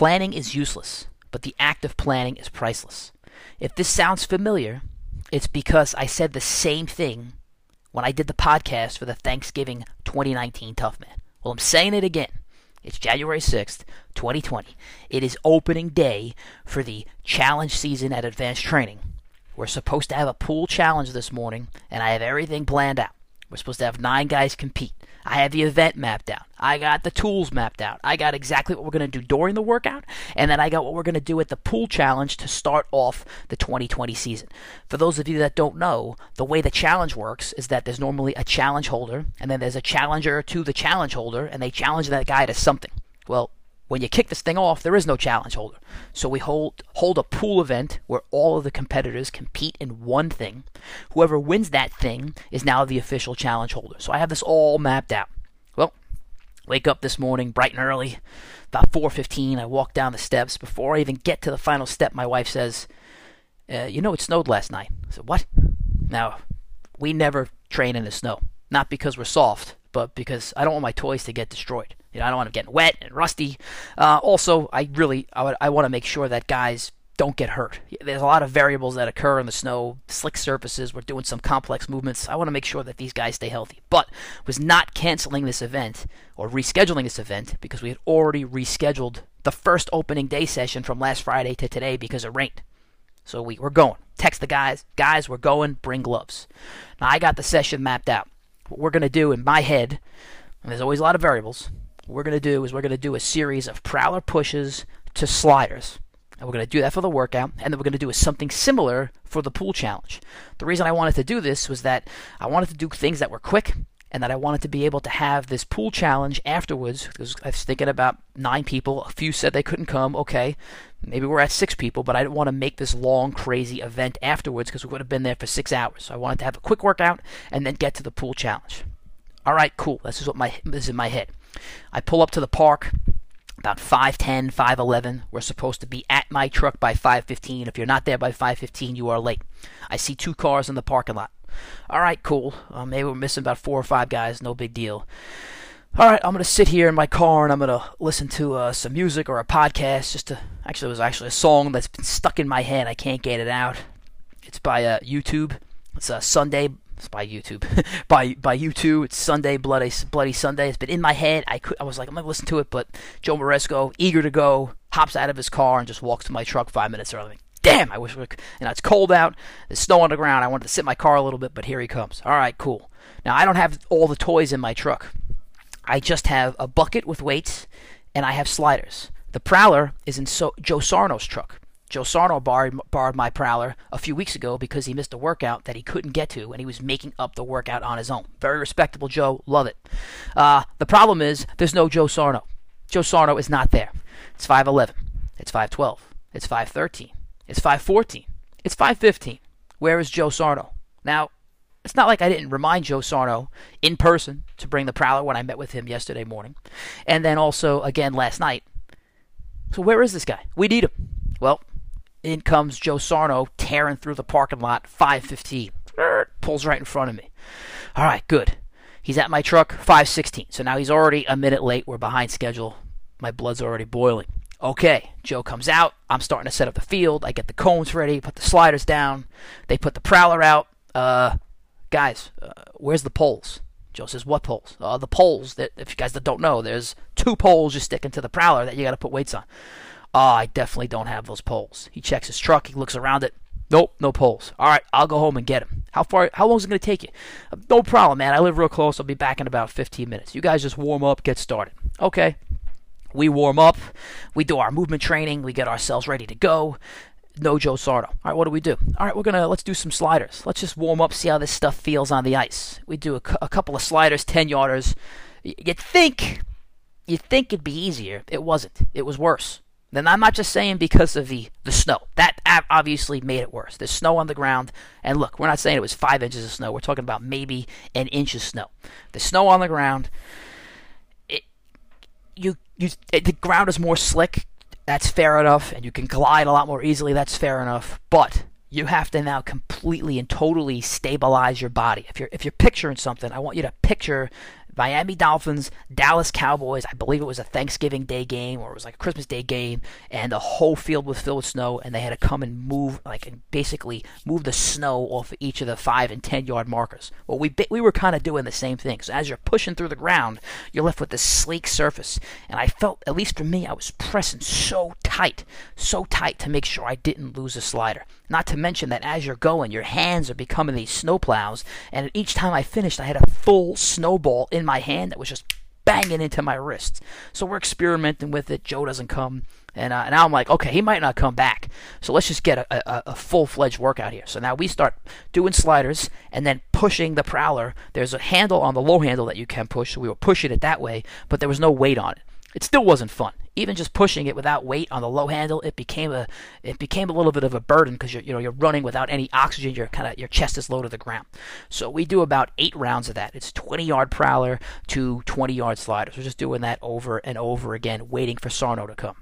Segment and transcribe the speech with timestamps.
[0.00, 3.12] Planning is useless, but the act of planning is priceless.
[3.58, 4.80] If this sounds familiar,
[5.30, 7.34] it's because I said the same thing
[7.92, 11.20] when I did the podcast for the Thanksgiving 2019 Tough Man.
[11.44, 12.30] Well, I'm saying it again.
[12.82, 13.84] It's January 6th,
[14.14, 14.74] 2020.
[15.10, 16.32] It is opening day
[16.64, 19.00] for the challenge season at Advanced Training.
[19.54, 23.10] We're supposed to have a pool challenge this morning, and I have everything planned out.
[23.50, 24.92] We're supposed to have nine guys compete.
[25.24, 26.46] I have the event mapped out.
[26.58, 28.00] I got the tools mapped out.
[28.02, 30.84] I got exactly what we're going to do during the workout, and then I got
[30.84, 34.48] what we're going to do at the pool challenge to start off the 2020 season.
[34.88, 38.00] For those of you that don't know, the way the challenge works is that there's
[38.00, 41.70] normally a challenge holder, and then there's a challenger to the challenge holder, and they
[41.70, 42.92] challenge that guy to something.
[43.28, 43.50] Well,
[43.90, 45.78] when you kick this thing off, there is no challenge holder.
[46.12, 50.30] So we hold hold a pool event where all of the competitors compete in one
[50.30, 50.62] thing.
[51.12, 53.96] Whoever wins that thing is now the official challenge holder.
[53.98, 55.28] So I have this all mapped out.
[55.74, 55.92] Well,
[56.68, 58.18] wake up this morning bright and early,
[58.68, 59.58] about 4:15.
[59.58, 60.56] I walk down the steps.
[60.56, 62.86] Before I even get to the final step, my wife says,
[63.68, 65.46] uh, "You know it snowed last night." I said, "What?"
[66.08, 66.36] Now,
[66.96, 68.38] we never train in the snow,
[68.70, 71.96] not because we're soft, but because I don't want my toys to get destroyed.
[72.12, 73.58] You know, I don't want them getting wet and rusty.
[73.96, 77.80] Uh, also, I really I, I want to make sure that guys don't get hurt.
[78.00, 80.94] There's a lot of variables that occur in the snow, slick surfaces.
[80.94, 82.30] We're doing some complex movements.
[82.30, 83.80] I want to make sure that these guys stay healthy.
[83.90, 84.08] But
[84.46, 89.52] was not canceling this event or rescheduling this event because we had already rescheduled the
[89.52, 92.62] first opening day session from last Friday to today because it rained.
[93.24, 93.96] So we, we're going.
[94.16, 96.48] Text the guys, guys, we're going, bring gloves.
[97.02, 98.28] Now I got the session mapped out.
[98.70, 100.00] What we're to do in my head,
[100.64, 101.70] there's always a lot of variables,
[102.10, 104.84] what we're going to do is we're going to do a series of prowler pushes
[105.14, 106.00] to sliders.
[106.36, 108.12] And we're going to do that for the workout, and then we're going to do
[108.12, 110.20] something similar for the pool challenge.
[110.58, 112.08] The reason I wanted to do this was that
[112.40, 113.74] I wanted to do things that were quick,
[114.10, 117.06] and that I wanted to be able to have this pool challenge afterwards.
[117.06, 119.04] Because I was thinking about nine people.
[119.04, 120.16] A few said they couldn't come.
[120.16, 120.56] Okay,
[121.06, 124.18] maybe we're at six people, but I didn't want to make this long, crazy event
[124.20, 126.04] afterwards because we would have been there for six hours.
[126.04, 127.20] So I wanted to have a quick workout
[127.52, 128.82] and then get to the pool challenge.
[129.46, 130.00] All right, cool.
[130.02, 131.28] This is what my this is in my head.
[131.92, 132.92] I pull up to the park
[133.60, 135.22] about 5:10, 5:11.
[135.30, 137.68] We're supposed to be at my truck by 5:15.
[137.68, 139.42] If you're not there by 5:15, you are late.
[139.90, 141.30] I see two cars in the parking lot.
[141.90, 142.54] All right, cool.
[142.72, 144.42] Uh, maybe we're missing about four or five guys.
[144.42, 145.06] No big deal.
[145.98, 148.72] All right, I'm gonna sit here in my car and I'm gonna listen to uh,
[148.72, 150.12] some music or a podcast.
[150.12, 152.86] Just to actually, it was actually a song that's been stuck in my head.
[152.86, 153.76] I can't get it out.
[154.44, 155.58] It's by uh, YouTube.
[155.96, 157.64] It's a Sunday it's by YouTube.
[158.08, 159.06] by by U2.
[159.06, 160.68] It's Sunday, Bloody Bloody Sunday.
[160.68, 161.44] It's been in my head.
[161.46, 162.88] I could I was like, I'm gonna listen to it, but
[163.22, 166.44] Joe Moresco, eager to go, hops out of his car and just walks to my
[166.44, 167.38] truck five minutes early.
[167.62, 168.22] Damn, I wish we.
[168.22, 168.26] You
[168.66, 169.34] know, it's cold out.
[169.68, 170.44] There's snow on the ground.
[170.44, 172.20] I wanted to sit in my car a little bit, but here he comes.
[172.24, 172.90] All right, cool.
[173.24, 175.12] Now I don't have all the toys in my truck.
[175.86, 177.66] I just have a bucket with weights,
[178.14, 179.10] and I have sliders.
[179.32, 181.59] The Prowler is in so- Joe Sarno's truck.
[181.90, 185.64] Joe Sarno borrowed, borrowed my prowler a few weeks ago because he missed a workout
[185.64, 188.26] that he couldn't get to, and he was making up the workout on his own.
[188.40, 189.76] Very respectable Joe, love it.
[190.36, 192.44] Uh, the problem is there's no Joe Sarno.
[192.88, 193.90] Joe Sarno is not there.
[194.36, 194.92] It's 5'11.
[195.36, 195.98] It's 5'12.
[196.32, 197.10] It's 5'13.
[197.48, 198.24] It's 5'14.
[198.64, 199.40] It's 5'15.
[199.80, 200.72] Where is Joe Sarno?
[201.04, 201.30] Now,
[201.84, 203.50] it's not like I didn't remind Joe Sarno
[203.82, 206.54] in person to bring the prowler when I met with him yesterday morning,
[207.06, 208.62] and then also again last night.
[209.72, 210.44] So where is this guy?
[210.54, 210.90] We need him.
[211.40, 211.62] Well,
[212.22, 215.70] in comes Joe Sarno tearing through the parking lot, 515.
[216.40, 217.30] Pulls right in front of me.
[217.96, 218.56] All right, good.
[219.02, 220.46] He's at my truck, 516.
[220.50, 221.86] So now he's already a minute late.
[221.86, 222.76] We're behind schedule.
[223.20, 224.26] My blood's already boiling.
[224.62, 225.94] Okay, Joe comes out.
[226.10, 227.24] I'm starting to set up the field.
[227.24, 229.24] I get the cones ready, put the sliders down.
[229.68, 230.68] They put the prowler out.
[230.94, 231.38] Uh,
[231.88, 233.60] guys, uh, where's the poles?
[233.94, 234.76] Joe says, "What poles?
[234.80, 238.20] Uh, the poles that, if you guys don't know, there's two poles you stick into
[238.20, 239.44] the prowler that you got to put weights on."
[240.12, 241.88] Oh, I definitely don't have those poles.
[241.92, 242.66] He checks his truck.
[242.66, 243.34] He looks around it.
[243.70, 244.52] Nope, no poles.
[244.58, 245.84] All right, I'll go home and get them.
[245.92, 246.30] How far?
[246.34, 247.10] How long is it going to take you?
[247.52, 248.34] Uh, no problem, man.
[248.34, 248.98] I live real close.
[248.98, 250.34] I'll be back in about 15 minutes.
[250.34, 251.74] You guys just warm up, get started.
[252.00, 252.34] Okay.
[253.12, 253.76] We warm up.
[254.34, 255.42] We do our movement training.
[255.42, 256.78] We get ourselves ready to go.
[257.38, 258.08] No Joe Sarno.
[258.08, 258.76] All right, what do we do?
[258.98, 260.42] All right, we're gonna let's do some sliders.
[260.44, 262.80] Let's just warm up, see how this stuff feels on the ice.
[262.86, 264.94] We do a, a couple of sliders, 10 yarders.
[265.42, 266.42] You'd think,
[267.06, 268.24] you'd think it'd be easier.
[268.28, 268.80] It wasn't.
[268.94, 269.60] It was worse.
[269.92, 271.98] Then I'm not just saying because of the, the snow.
[272.14, 272.40] That
[272.70, 273.76] obviously made it worse.
[273.76, 274.70] There's snow on the ground.
[275.02, 276.72] And look, we're not saying it was five inches of snow.
[276.72, 278.70] We're talking about maybe an inch of snow.
[279.12, 280.10] The snow on the ground,
[281.28, 281.42] it,
[282.36, 284.46] you, you, it, the ground is more slick.
[284.86, 285.72] That's fair enough.
[285.72, 287.12] And you can glide a lot more easily.
[287.12, 288.00] That's fair enough.
[288.10, 292.06] But you have to now completely and totally stabilize your body.
[292.08, 294.30] If you're, if you're picturing something, I want you to picture
[294.80, 296.86] Miami Dolphins, Dallas Cowboys.
[296.90, 299.42] I believe it was a Thanksgiving Day game or it was like a Christmas Day
[299.42, 302.66] game, and the whole field was filled with snow, and they had to come and
[302.66, 306.66] move, like, basically move the snow off of each of the five and ten yard
[306.66, 307.12] markers.
[307.26, 309.02] Well, we we were kind of doing the same thing.
[309.02, 310.40] So as you're pushing through the ground,
[310.72, 312.18] you're left with this sleek surface,
[312.48, 315.44] and I felt, at least for me, I was pressing so tight,
[315.76, 318.06] so tight to make sure I didn't lose a slider.
[318.30, 322.32] Not to mention that as you're going, your hands are becoming these snowplows, and each
[322.32, 325.44] time I finished, I had a full snowball in my hand that was just
[325.84, 327.00] banging into my wrists.
[327.32, 328.64] So we're experimenting with it.
[328.64, 329.42] Joe doesn't come.
[329.74, 331.68] And uh, I'm like, okay, he might not come back.
[332.00, 334.24] So let's just get a, a, a full fledged workout here.
[334.26, 334.94] So now we start
[335.32, 337.74] doing sliders and then pushing the prowler.
[337.92, 339.94] There's a handle on the low handle that you can push.
[339.94, 342.18] So we were pushing it that way, but there was no weight on it.
[342.54, 343.32] It still wasn't fun.
[343.60, 346.26] Even just pushing it without weight on the low handle, it became a
[346.62, 349.10] it became a little bit of a burden because you're you know you're running without
[349.10, 349.74] any oxygen.
[349.74, 351.26] You're kind of your chest is low to the ground.
[351.68, 353.34] So we do about eight rounds of that.
[353.34, 354.58] It's 20 yard prowler
[354.88, 356.16] to 20 yard sliders.
[356.16, 359.16] We're just doing that over and over again, waiting for Sarno to come.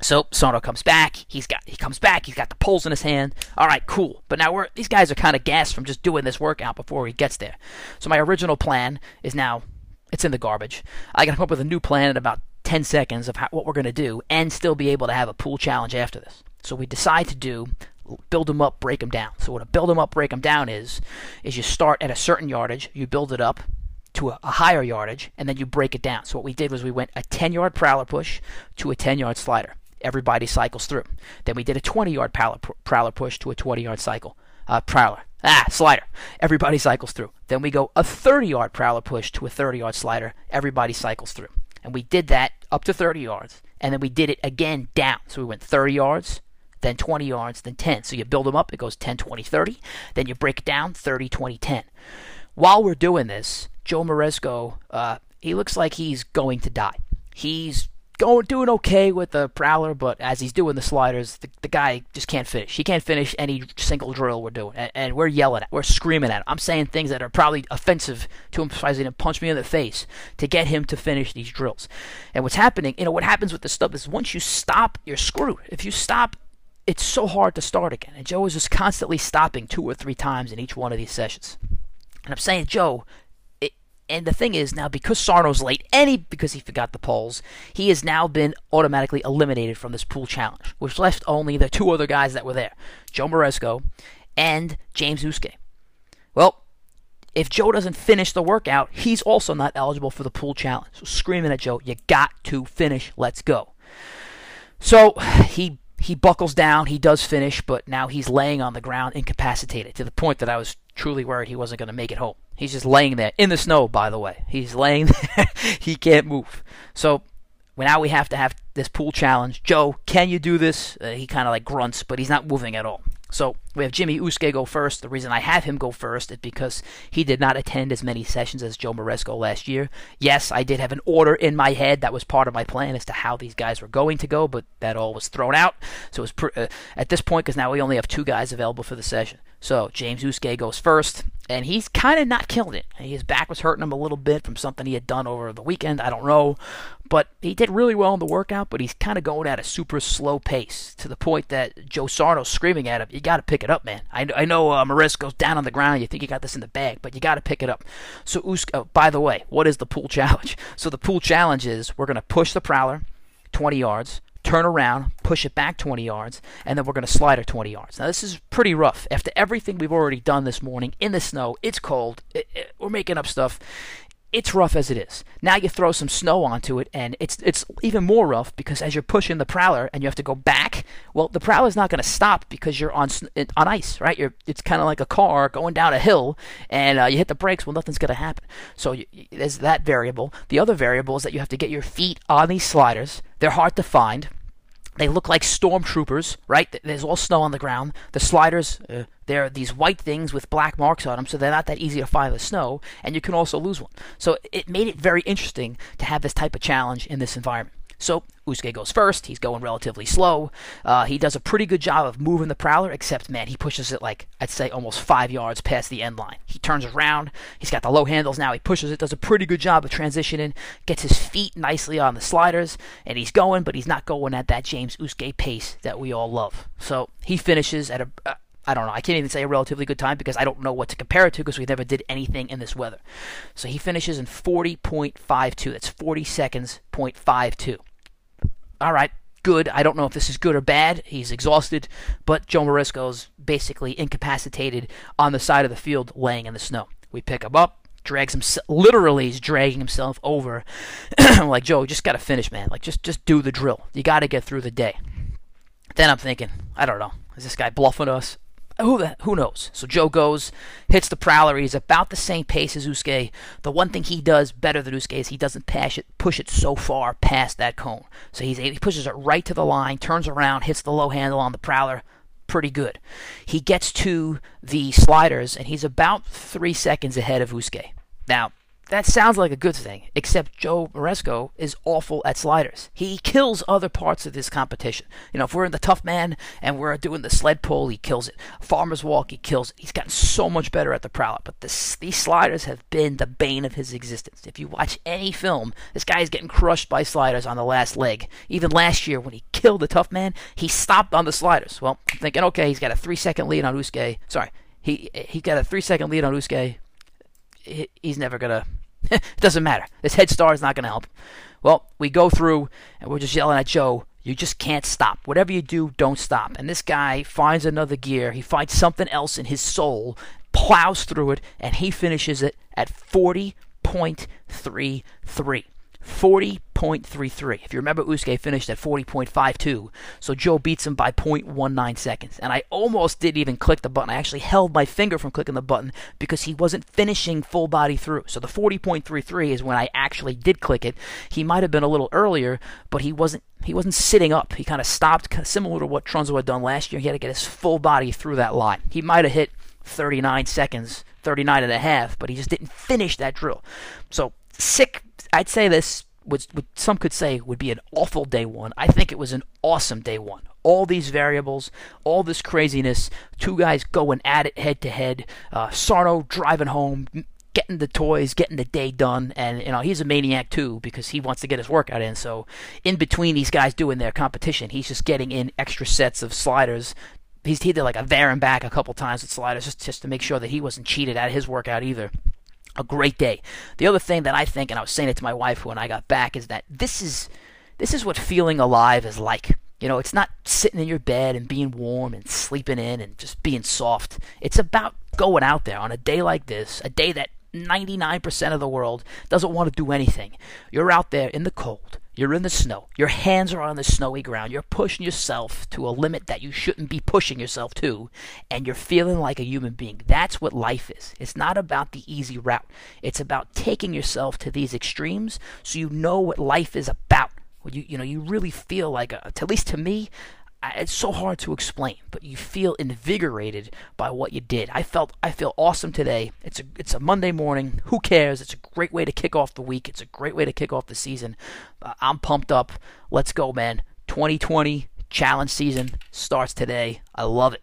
[0.00, 1.26] So Sarno comes back.
[1.28, 2.26] He's got he comes back.
[2.26, 3.34] He's got the poles in his hand.
[3.56, 4.22] All right, cool.
[4.28, 7.06] But now we're these guys are kind of gassed from just doing this workout before
[7.06, 7.56] he gets there.
[7.98, 9.62] So my original plan is now
[10.12, 10.82] it's in the garbage.
[11.14, 13.48] I got to come up with a new plan in about 10 seconds of how,
[13.50, 16.20] what we're going to do and still be able to have a pool challenge after
[16.20, 16.44] this.
[16.62, 17.68] So we decide to do
[18.28, 19.30] build them up, break them down.
[19.38, 21.00] So what a build them up, break them down is,
[21.42, 23.60] is you start at a certain yardage, you build it up
[24.14, 26.26] to a, a, higher yardage, and then you break it down.
[26.26, 28.42] So what we did was we went a 10 yard prowler push
[28.76, 29.74] to a 10 yard slider.
[30.02, 31.04] Everybody cycles through.
[31.46, 34.36] Then we did a 20 yard prowler, prowler push to a 20 yard cycle.
[34.66, 35.20] Uh, prowler.
[35.42, 36.04] Ah, slider.
[36.40, 37.30] Everybody cycles through.
[37.46, 40.34] Then we go a 30 yard prowler push to a 30 yard slider.
[40.50, 41.48] Everybody cycles through.
[41.82, 43.62] And we did that up to 30 yards.
[43.80, 45.18] And then we did it again down.
[45.28, 46.40] So we went 30 yards,
[46.80, 48.04] then 20 yards, then 10.
[48.04, 49.80] So you build them up, it goes 10, 20, 30.
[50.14, 51.84] Then you break it down 30, 20, 10.
[52.54, 56.96] While we're doing this, Joe Moresco, uh, he looks like he's going to die.
[57.34, 57.88] He's
[58.18, 62.02] going doing okay with the prowler, but as he's doing the sliders, the, the guy
[62.12, 62.76] just can't finish.
[62.76, 66.30] He can't finish any single drill we're doing, and, and we're yelling at, we're screaming
[66.30, 66.44] at him.
[66.46, 69.64] I'm saying things that are probably offensive to him, surprising to punch me in the
[69.64, 70.06] face
[70.36, 71.88] to get him to finish these drills.
[72.34, 75.16] And what's happening, you know, what happens with the stuff is once you stop, you're
[75.16, 75.58] screwed.
[75.68, 76.36] If you stop,
[76.86, 78.14] it's so hard to start again.
[78.16, 81.10] And Joe is just constantly stopping two or three times in each one of these
[81.10, 81.56] sessions.
[82.24, 83.04] And I'm saying, Joe,
[84.08, 87.88] and the thing is now because Sarno's late, and because he forgot the poles, he
[87.88, 92.06] has now been automatically eliminated from this pool challenge, which left only the two other
[92.06, 92.74] guys that were there,
[93.10, 93.82] Joe Moresco
[94.36, 95.56] and James Uske.
[96.34, 96.64] Well,
[97.34, 100.88] if Joe doesn't finish the workout, he's also not eligible for the pool challenge.
[100.92, 103.12] So screaming at Joe, you got to finish.
[103.16, 103.72] Let's go.
[104.80, 105.12] So
[105.48, 109.94] he he buckles down, he does finish, but now he's laying on the ground incapacitated
[109.96, 112.36] to the point that I was truly worried he wasn't going to make it home.
[112.58, 114.44] He's just laying there in the snow, by the way.
[114.48, 115.06] He's laying
[115.36, 115.46] there.
[115.80, 116.64] he can't move.
[116.92, 117.22] So
[117.76, 119.62] now we have to have this pool challenge.
[119.62, 120.98] Joe, can you do this?
[121.00, 123.00] Uh, he kind of like grunts, but he's not moving at all.
[123.30, 125.02] So we have Jimmy Uske go first.
[125.02, 128.24] The reason I have him go first is because he did not attend as many
[128.24, 129.90] sessions as Joe Moresco last year.
[130.18, 132.96] Yes, I did have an order in my head that was part of my plan
[132.96, 135.76] as to how these guys were going to go, but that all was thrown out.
[136.10, 136.66] So it was pr- uh,
[136.96, 139.38] at this point because now we only have two guys available for the session.
[139.60, 142.86] So James Uske goes first, and he's kind of not killed it.
[142.96, 145.62] His back was hurting him a little bit from something he had done over the
[145.62, 146.00] weekend.
[146.00, 146.56] I don't know,
[147.08, 148.70] but he did really well in the workout.
[148.70, 152.06] But he's kind of going at a super slow pace to the point that Joe
[152.06, 154.02] Sarno's screaming at him, "You got to pick it up, man.
[154.12, 156.00] I, I know uh, goes down on the ground.
[156.00, 157.84] You think you got this in the bag, but you got to pick it up."
[158.24, 160.56] So Uske, oh, by the way, what is the pool challenge?
[160.76, 163.02] So the pool challenge is we're to push the prowler
[163.52, 167.44] 20 yards turn around, push it back 20 yards, and then we're going to slider
[167.44, 167.98] 20 yards.
[167.98, 169.06] Now, this is pretty rough.
[169.10, 172.88] After everything we've already done this morning in the snow, it's cold, it, it, we're
[172.88, 173.60] making up stuff.
[174.30, 175.24] It's rough as it is.
[175.40, 178.94] Now you throw some snow onto it, and it's it's even more rough because as
[178.94, 182.02] you're pushing the prowler and you have to go back, well, the prowler's not going
[182.02, 183.08] to stop because you're on
[183.56, 184.18] on ice, right?
[184.18, 186.36] You're it's kind of like a car going down a hill,
[186.68, 187.66] and uh, you hit the brakes.
[187.66, 188.44] Well, nothing's going to happen.
[188.76, 190.30] So you, there's that variable.
[190.50, 193.22] The other variable is that you have to get your feet on these sliders.
[193.38, 194.28] They're hard to find
[194.98, 196.74] they look like stormtroopers, right?
[196.82, 197.92] There's all snow on the ground.
[198.12, 201.66] The sliders, uh, they're these white things with black marks on them, so they're not
[201.66, 203.92] that easy to find in the snow, and you can also lose one.
[204.18, 207.77] So it made it very interesting to have this type of challenge in this environment.
[207.98, 209.26] So Uske goes first.
[209.26, 210.50] He's going relatively slow.
[210.84, 213.92] Uh, he does a pretty good job of moving the prowler, except, man, he pushes
[213.92, 216.36] it like, I'd say, almost five yards past the end line.
[216.46, 217.30] He turns around.
[217.58, 218.52] He's got the low handles now.
[218.52, 220.54] He pushes it, does a pretty good job of transitioning,
[220.86, 224.48] gets his feet nicely on the sliders, and he's going, but he's not going at
[224.48, 226.68] that James Uske pace that we all love.
[226.78, 228.36] So he finishes at a.
[228.68, 228.92] I don't know.
[228.92, 231.26] I can't even say a relatively good time because I don't know what to compare
[231.26, 232.98] it to because we never did anything in this weather.
[233.54, 235.72] So he finishes in 40.52.
[235.72, 237.78] That's 40 seconds, 0.52.
[238.78, 239.10] All right,
[239.42, 239.70] good.
[239.70, 241.02] I don't know if this is good or bad.
[241.06, 241.88] He's exhausted,
[242.26, 246.88] but Joe Marisco's basically incapacitated on the side of the field laying in the snow.
[247.10, 250.64] We pick him up, drags him literally he's dragging himself over
[251.42, 254.42] like joe just gotta finish man like just just do the drill you gotta get
[254.42, 254.96] through the day
[255.96, 258.38] then i'm thinking i don't know is this guy bluffing us
[258.80, 259.70] who who knows?
[259.72, 260.52] So Joe goes,
[260.88, 261.56] hits the prowler.
[261.58, 263.32] He's about the same pace as Uske.
[263.62, 266.74] The one thing he does better than Uske is he doesn't it, push it so
[266.74, 268.04] far past that cone.
[268.32, 271.40] So he's he pushes it right to the line, turns around, hits the low handle
[271.40, 272.02] on the prowler.
[272.46, 272.98] Pretty good.
[273.44, 277.92] He gets to the sliders and he's about three seconds ahead of Uske.
[278.26, 278.52] Now,
[278.90, 282.88] that sounds like a good thing, except Joe Maresco is awful at sliders.
[282.94, 285.06] He kills other parts of this competition.
[285.32, 287.98] You know, if we're in the tough man and we're doing the sled pull, he
[287.98, 288.36] kills it.
[288.60, 289.76] Farmer's walk, he kills it.
[289.78, 293.26] He's gotten so much better at the prowler, but this, these sliders have been the
[293.26, 294.46] bane of his existence.
[294.46, 297.96] If you watch any film, this guy is getting crushed by sliders on the last
[297.96, 298.26] leg.
[298.48, 301.82] Even last year, when he killed the tough man, he stopped on the sliders.
[301.82, 304.18] Well, I'm thinking, okay, he's got a three second lead on Uske.
[304.28, 306.78] Sorry, he he got a three second lead on Uske.
[308.02, 308.64] He's never gonna
[309.10, 309.86] it doesn't matter.
[310.02, 311.06] This head start is not going to help.
[311.62, 312.68] Well, we go through
[313.00, 314.04] and we're just yelling at Joe.
[314.22, 315.20] You just can't stop.
[315.24, 316.56] Whatever you do, don't stop.
[316.58, 318.32] And this guy finds another gear.
[318.32, 320.18] He finds something else in his soul,
[320.52, 325.64] plows through it, and he finishes it at 40.33.
[326.08, 327.64] 40.33.
[327.64, 332.38] If you remember, Uske finished at 40.52, so Joe beats him by 0.19 seconds.
[332.38, 334.10] And I almost didn't even click the button.
[334.10, 337.96] I actually held my finger from clicking the button because he wasn't finishing full body
[337.96, 338.24] through.
[338.26, 340.96] So the 40.33 is when I actually did click it.
[341.30, 342.58] He might have been a little earlier,
[342.90, 344.54] but he wasn't he wasn't sitting up.
[344.54, 347.00] He kind of stopped, similar to what Trunzo had done last year.
[347.00, 348.80] He had to get his full body through that line.
[348.90, 349.50] He might have hit
[349.82, 353.64] 39 seconds, 39 and a half, but he just didn't finish that drill.
[354.10, 355.02] So sick
[355.32, 358.72] I'd say this, what some could say would be an awful day one.
[358.76, 360.42] I think it was an awesome day one.
[360.62, 361.70] All these variables,
[362.04, 365.26] all this craziness, two guys going at it head to head.
[365.52, 367.08] Uh, Sarno driving home,
[367.54, 371.08] getting the toys, getting the day done, and you know he's a maniac too because
[371.08, 372.14] he wants to get his workout in.
[372.14, 372.46] So
[372.84, 376.94] in between these guys doing their competition, he's just getting in extra sets of sliders.
[377.44, 380.02] He's he did like a there and back a couple times with sliders just just
[380.02, 382.10] to make sure that he wasn't cheated at his workout either
[382.78, 383.42] a great day.
[383.78, 385.78] The other thing that I think, and I was saying it to my wife when
[385.78, 387.28] I got back, is that this is
[387.78, 389.56] this is what feeling alive is like.
[389.80, 393.16] You know, it's not sitting in your bed and being warm and sleeping in and
[393.16, 394.18] just being soft.
[394.40, 398.60] It's about going out there on a day like this, a day that 99% of
[398.60, 400.36] the world doesn't want to do anything.
[400.72, 401.98] You're out there in the cold.
[402.18, 402.88] You're in the snow.
[402.96, 404.50] Your hands are on the snowy ground.
[404.50, 408.10] You're pushing yourself to a limit that you shouldn't be pushing yourself to,
[408.50, 410.00] and you're feeling like a human being.
[410.04, 411.14] That's what life is.
[411.20, 412.66] It's not about the easy route.
[413.02, 417.30] It's about taking yourself to these extremes so you know what life is about.
[417.70, 420.10] You you know you really feel like a, at least to me
[420.62, 424.70] it's so hard to explain, but you feel invigorated by what you did.
[424.72, 426.32] I felt I feel awesome today.
[426.42, 427.80] It's a it's a Monday morning.
[427.84, 428.40] Who cares?
[428.40, 429.88] It's a great way to kick off the week.
[429.88, 431.36] It's a great way to kick off the season.
[431.80, 432.72] Uh, I'm pumped up.
[433.10, 433.82] Let's go, man.
[434.08, 437.02] 2020 challenge season starts today.
[437.14, 437.62] I love it.